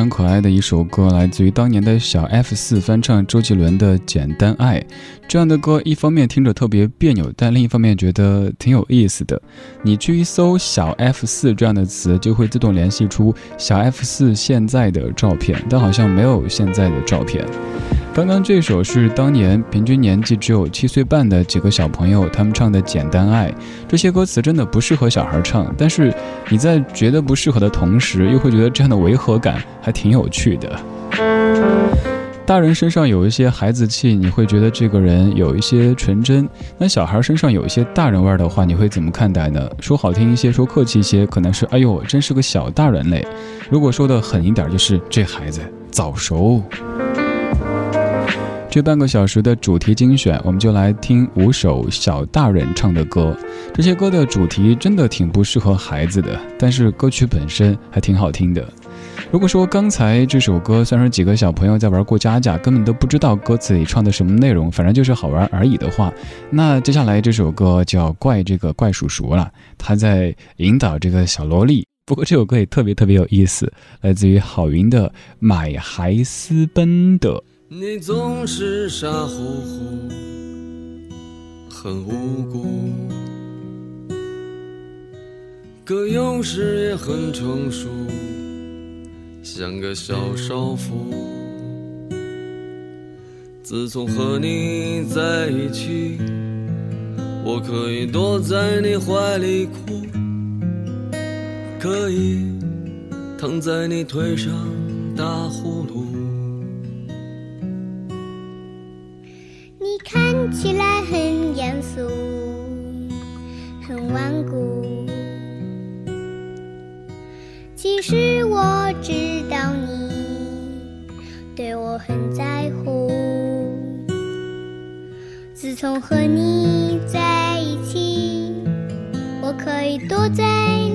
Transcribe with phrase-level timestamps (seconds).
[0.00, 4.80] 常可爱的一首歌，来自于当年的小 F 四翻唱周杰伦的《简单爱》。
[5.28, 9.40] 这样的歌，一方面听着特别别扭，但另一方面觉得挺有意思的。
[9.82, 17.44] 你去一搜“小 F 四”这样的词，就会自动联系出小 F 四现在的照片，但好像没有现在的照片。
[18.12, 23.48] 刚刚这首是当年平均年纪只有七岁半的几个小朋友他们唱的《简单爱》，
[23.86, 26.12] 这些歌词真的不适合小孩唱，但是
[26.48, 30.80] 你在觉得不适合的同时，又会觉得这样的违和感还挺有趣的。
[32.46, 36.44] 大人身上有一些孩子气，你会觉得这个人有一些纯真；
[36.78, 39.70] 那小孩身上有一些大人味儿的话，你会怎么看待呢？
[39.78, 43.24] 说好听一些，说客气一些，可能是哎呦，真是个小大人类；
[43.70, 45.60] 如果说的狠一点，就是这孩子
[45.92, 46.60] 早熟。
[48.68, 53.36] 这半个小时的主题精选，我们就来听五首小大人唱的歌。
[53.72, 58.64] 这些歌的主题真的挺不适合孩子的，但是歌曲本身还挺好听的。
[59.32, 66.12] 如果说刚才这首歌算是几个小朋友在玩过家家，根本都不知道歌词里唱的什么内容，反正就是好玩而已的话，
[66.50, 69.48] 那接下来这首歌就要怪这个怪叔叔了，
[69.78, 71.86] 他在引导这个小萝莉。
[72.04, 77.30] 不过这首歌也特别特别有意思，来自于郝云的《买孩私奔的》。
[77.68, 80.08] 你总是傻乎乎，
[81.70, 82.66] 很无辜，
[85.84, 87.88] 可有时也很成熟，
[89.52, 91.12] 像个小少妇。
[93.64, 96.18] 自从和你在一起，
[97.44, 100.06] 我可以躲在你怀里哭，
[101.80, 102.46] 可以
[103.36, 104.52] 躺在你腿上
[105.16, 106.04] 打呼噜。
[109.80, 112.08] 你看起来很严肃，
[113.82, 114.79] 很顽固。
[121.60, 123.12] 对我很在乎。
[125.52, 128.54] 自从和你在一起，
[129.42, 130.42] 我可以躲在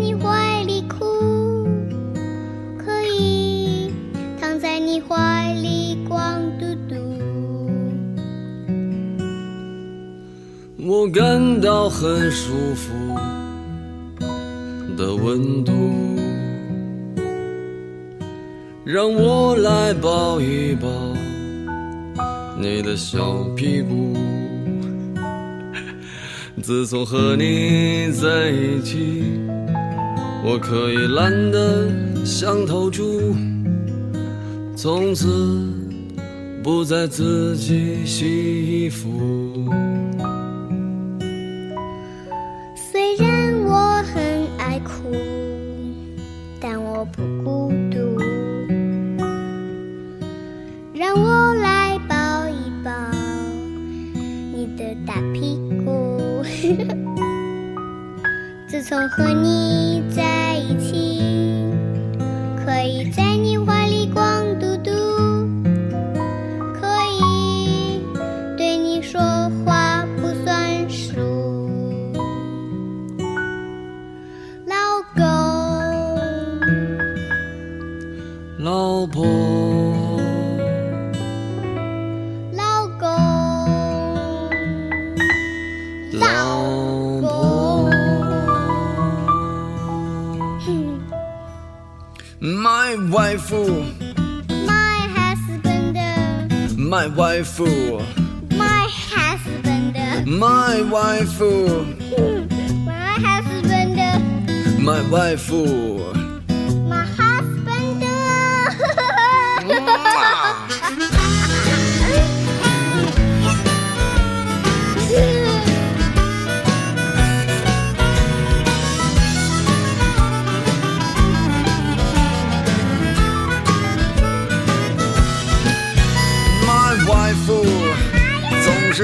[0.02, 1.68] 你怀里哭，
[2.84, 3.92] 可以
[4.42, 6.96] 躺在你怀里光嘟嘟。
[10.84, 12.92] 我感到很舒服
[14.98, 15.74] 的温度，
[18.86, 20.88] 让我来抱一抱
[22.62, 24.16] 你的小屁股。
[26.62, 29.24] 自从和你在一起，
[30.44, 31.90] 我可以懒得
[32.24, 33.36] 像头猪，
[34.76, 35.68] 从此
[36.62, 39.10] 不再自己洗衣服。
[58.68, 59.85] 自从和你。
[92.40, 95.98] My wife, My husband,
[96.78, 99.96] my wife, my husband,
[100.28, 101.40] my wife,
[102.86, 106.25] my husband, my wife.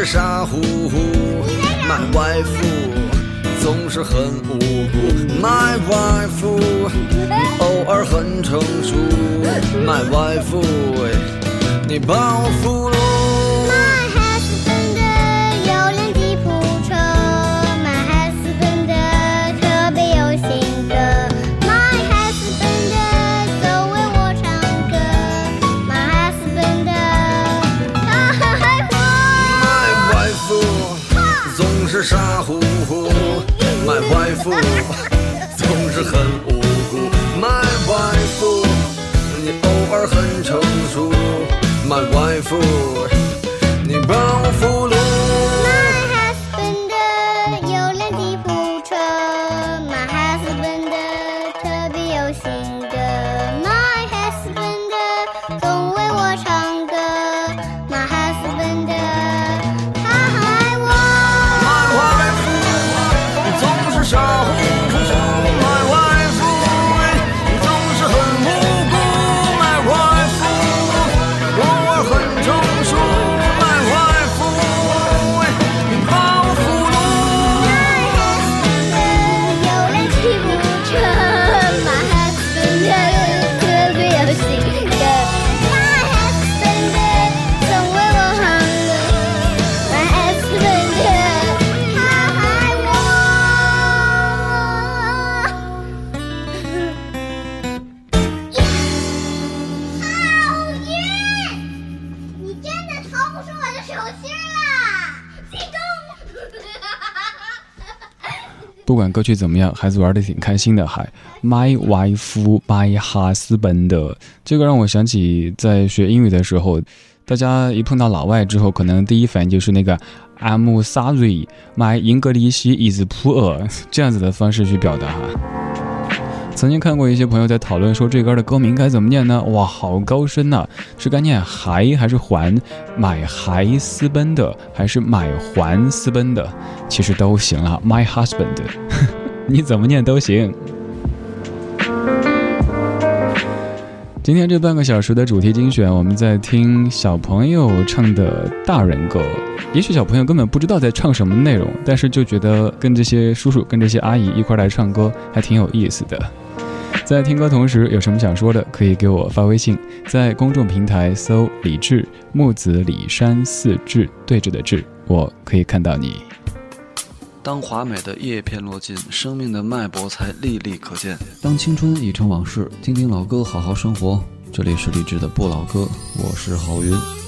[0.04, 0.98] 是傻乎乎
[1.88, 2.48] ，My wife
[3.62, 4.98] 总是很无辜
[5.40, 6.44] ，My wife
[7.60, 8.96] 偶尔很成熟
[9.86, 10.58] ，My wife
[11.88, 12.91] 你把我
[40.08, 40.60] 很成
[40.92, 41.12] 熟
[41.88, 42.56] ，My wife
[43.88, 44.91] 你帮我俘虏。
[108.92, 111.08] 不管歌曲怎么样，孩子玩的挺开心的，还
[111.42, 116.82] My wife, my husband，这个让我想起在学英语的时候，
[117.24, 119.98] 大家一碰到老外之后，可能第一反应就是那个
[120.42, 125.81] I'm sorry, my English is poor 这样子的方式去表达哈。
[126.54, 129.42] 曾经看过一些朋友在讨论说这歌的歌名该怎么念呢？
[129.46, 130.68] 哇，好高深呐、
[130.98, 132.56] 是该念还还是还？
[132.96, 136.48] 买还私奔的还是买还私奔的？
[136.88, 138.58] 其实都行了，My husband，
[139.48, 140.54] 你怎么念都行。
[144.24, 149.20] 今天这半个小时的主题精选，我们在听小朋友唱的大人歌。
[149.74, 156.22] 也许小朋友根本不知道在唱什么内容，但是就觉得跟这些叔叔、跟这些阿姨一块来唱歌，还挺有意思的。
[157.04, 159.76] 在听歌同时，有什么想说的，可以给我发微信，
[160.06, 166.18] 在公众平台搜“李志木子李山四志对峙的志”，我可以看到你。
[167.44, 171.18] 当华美的叶片落尽，生命的脉搏才历历可见。
[171.42, 174.24] 当青春已成往事，听听老歌，好好生活。
[174.52, 177.21] 这里是励志的不老歌，我是郝云。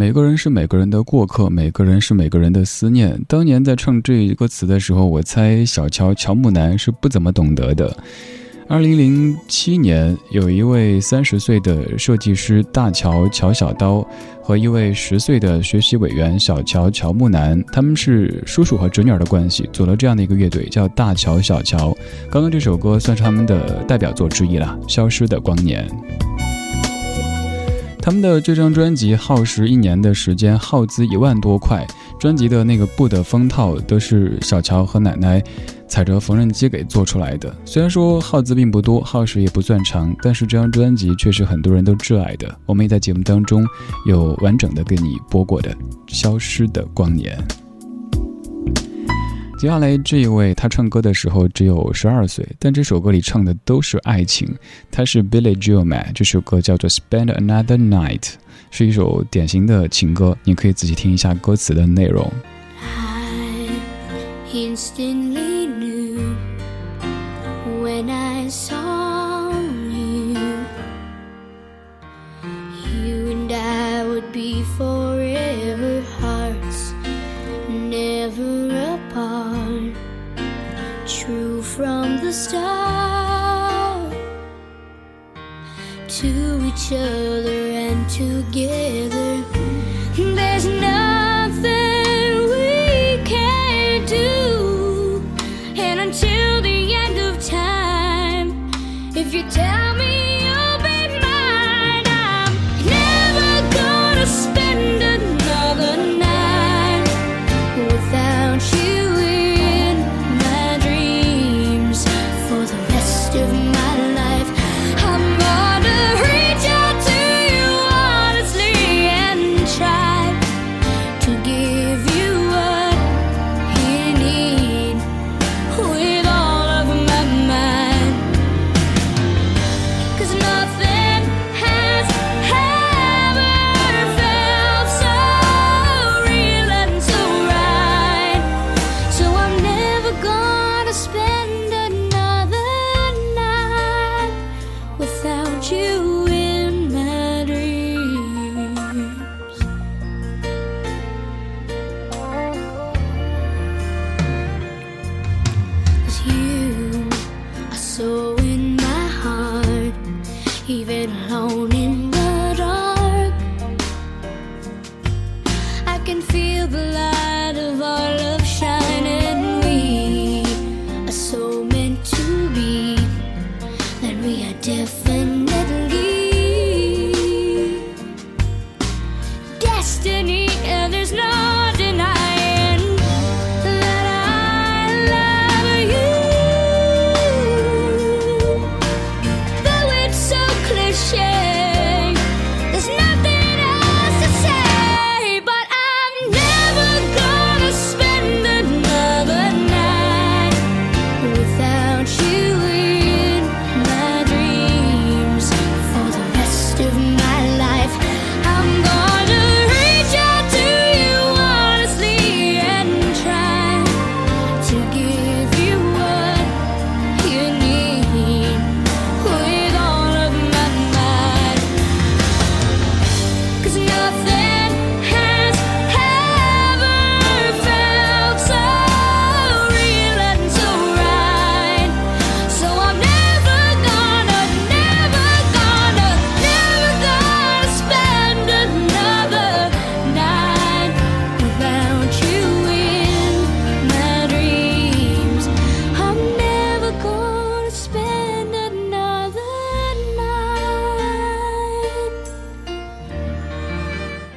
[0.00, 3.22] 每个人是每个人的过客，每个人是每个人的思念。
[3.28, 7.94] 当年在唱这一个词的时候，我猜小乔乔木楠是不怎么懂得的。
[8.66, 14.02] 二零零七年，有一位三十岁的设计师大乔乔小刀
[14.42, 21.94] 和一位十岁的学习委员小乔乔木楠，他们是叔叔和侄女儿的关系，组了这样的一个乐队，叫大乔小乔。
[22.30, 25.86] 刚刚这首歌算是他们的代表作之一了，《消失的光年》。
[28.02, 31.86] 他们的这张专辑耗时一年的时间，耗资一万多块。
[32.18, 35.42] 专辑的那个布的封套都是小乔和奶奶
[35.86, 37.54] 踩着缝纫机给做出来的。
[37.64, 42.54] 虽然说耗资并不多，耗时也不算长，但是这张专辑却是很多人都挚爱的。
[42.66, 43.64] 我们也在节目当中
[44.06, 45.70] 有完整的给你播过的
[46.06, 47.38] 《消失的光年》。
[49.60, 54.48] 接下来这一位，他唱歌的时候只有十二岁，但这首歌里唱的都是爱情。
[54.90, 58.20] 他是 Billy Joel Man，这首歌叫做《Spend Another Night》，
[58.70, 60.34] 是一首典型的情歌。
[60.44, 62.32] 你可以仔细听一下歌词的内容。
[62.80, 63.68] I
[64.50, 66.34] instantly knew
[67.82, 69.52] when I saw
[69.90, 70.38] you,
[72.96, 76.00] you and I would be forever
[82.40, 84.12] start
[86.08, 88.99] to each other and together.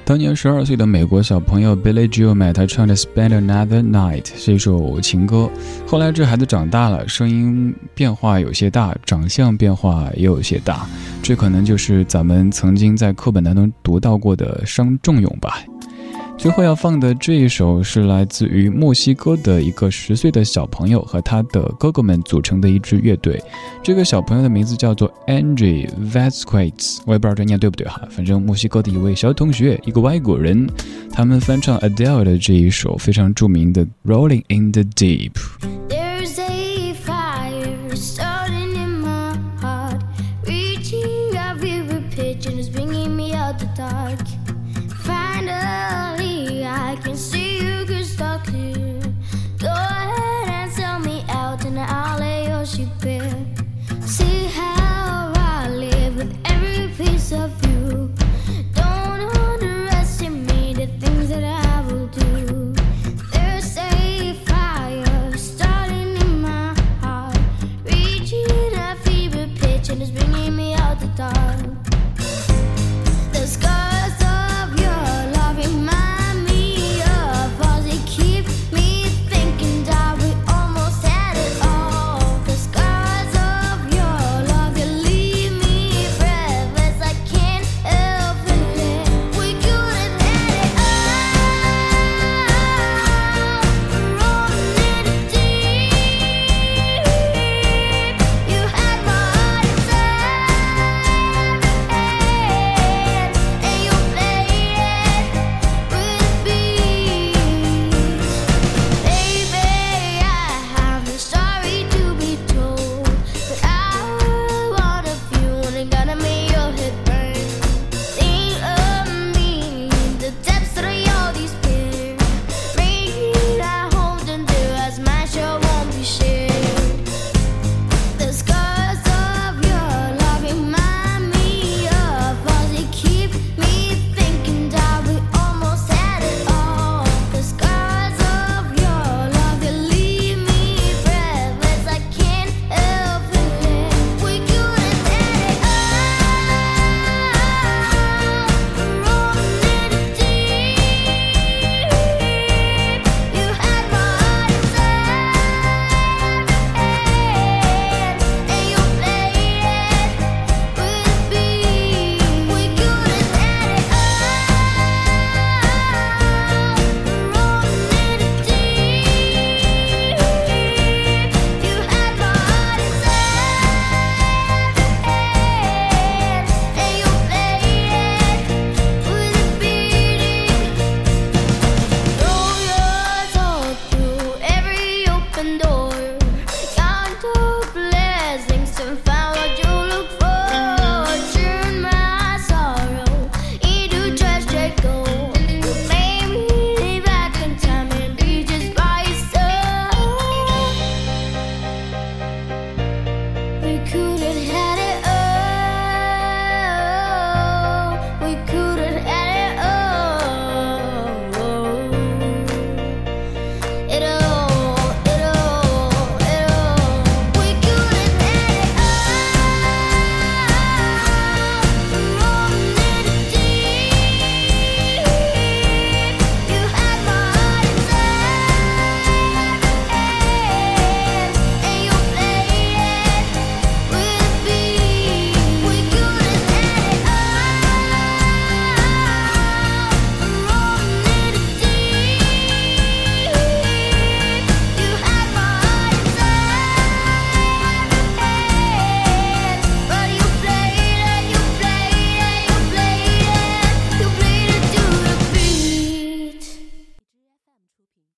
[0.05, 5.49] 当年十二岁的美国小朋友 Billy Joel，他唱的《Spend Another Night》是一首情歌。
[5.87, 10.85] 后来这孩子长大了，声音变化有些大，长相变化也有些大，
[11.21, 15.63] 这可能就是咱们曾经在课本当中读到过的伤仲永吧。
[16.37, 23.41] 最后要放的这一首是来自于墨西哥的一个十岁的小朋友和他的哥哥们组成的一支乐队。
[23.81, 28.01] 这个小朋友的名字叫做 Angie Vasquez，我也不知道这念对不对哈。
[28.09, 30.67] 反正墨西哥的一位小同学，一个外国人，
[31.11, 35.31] 他们翻唱 Adele 的这一首非常著名的 Rolling in the Deep。
[43.75, 44.42] dark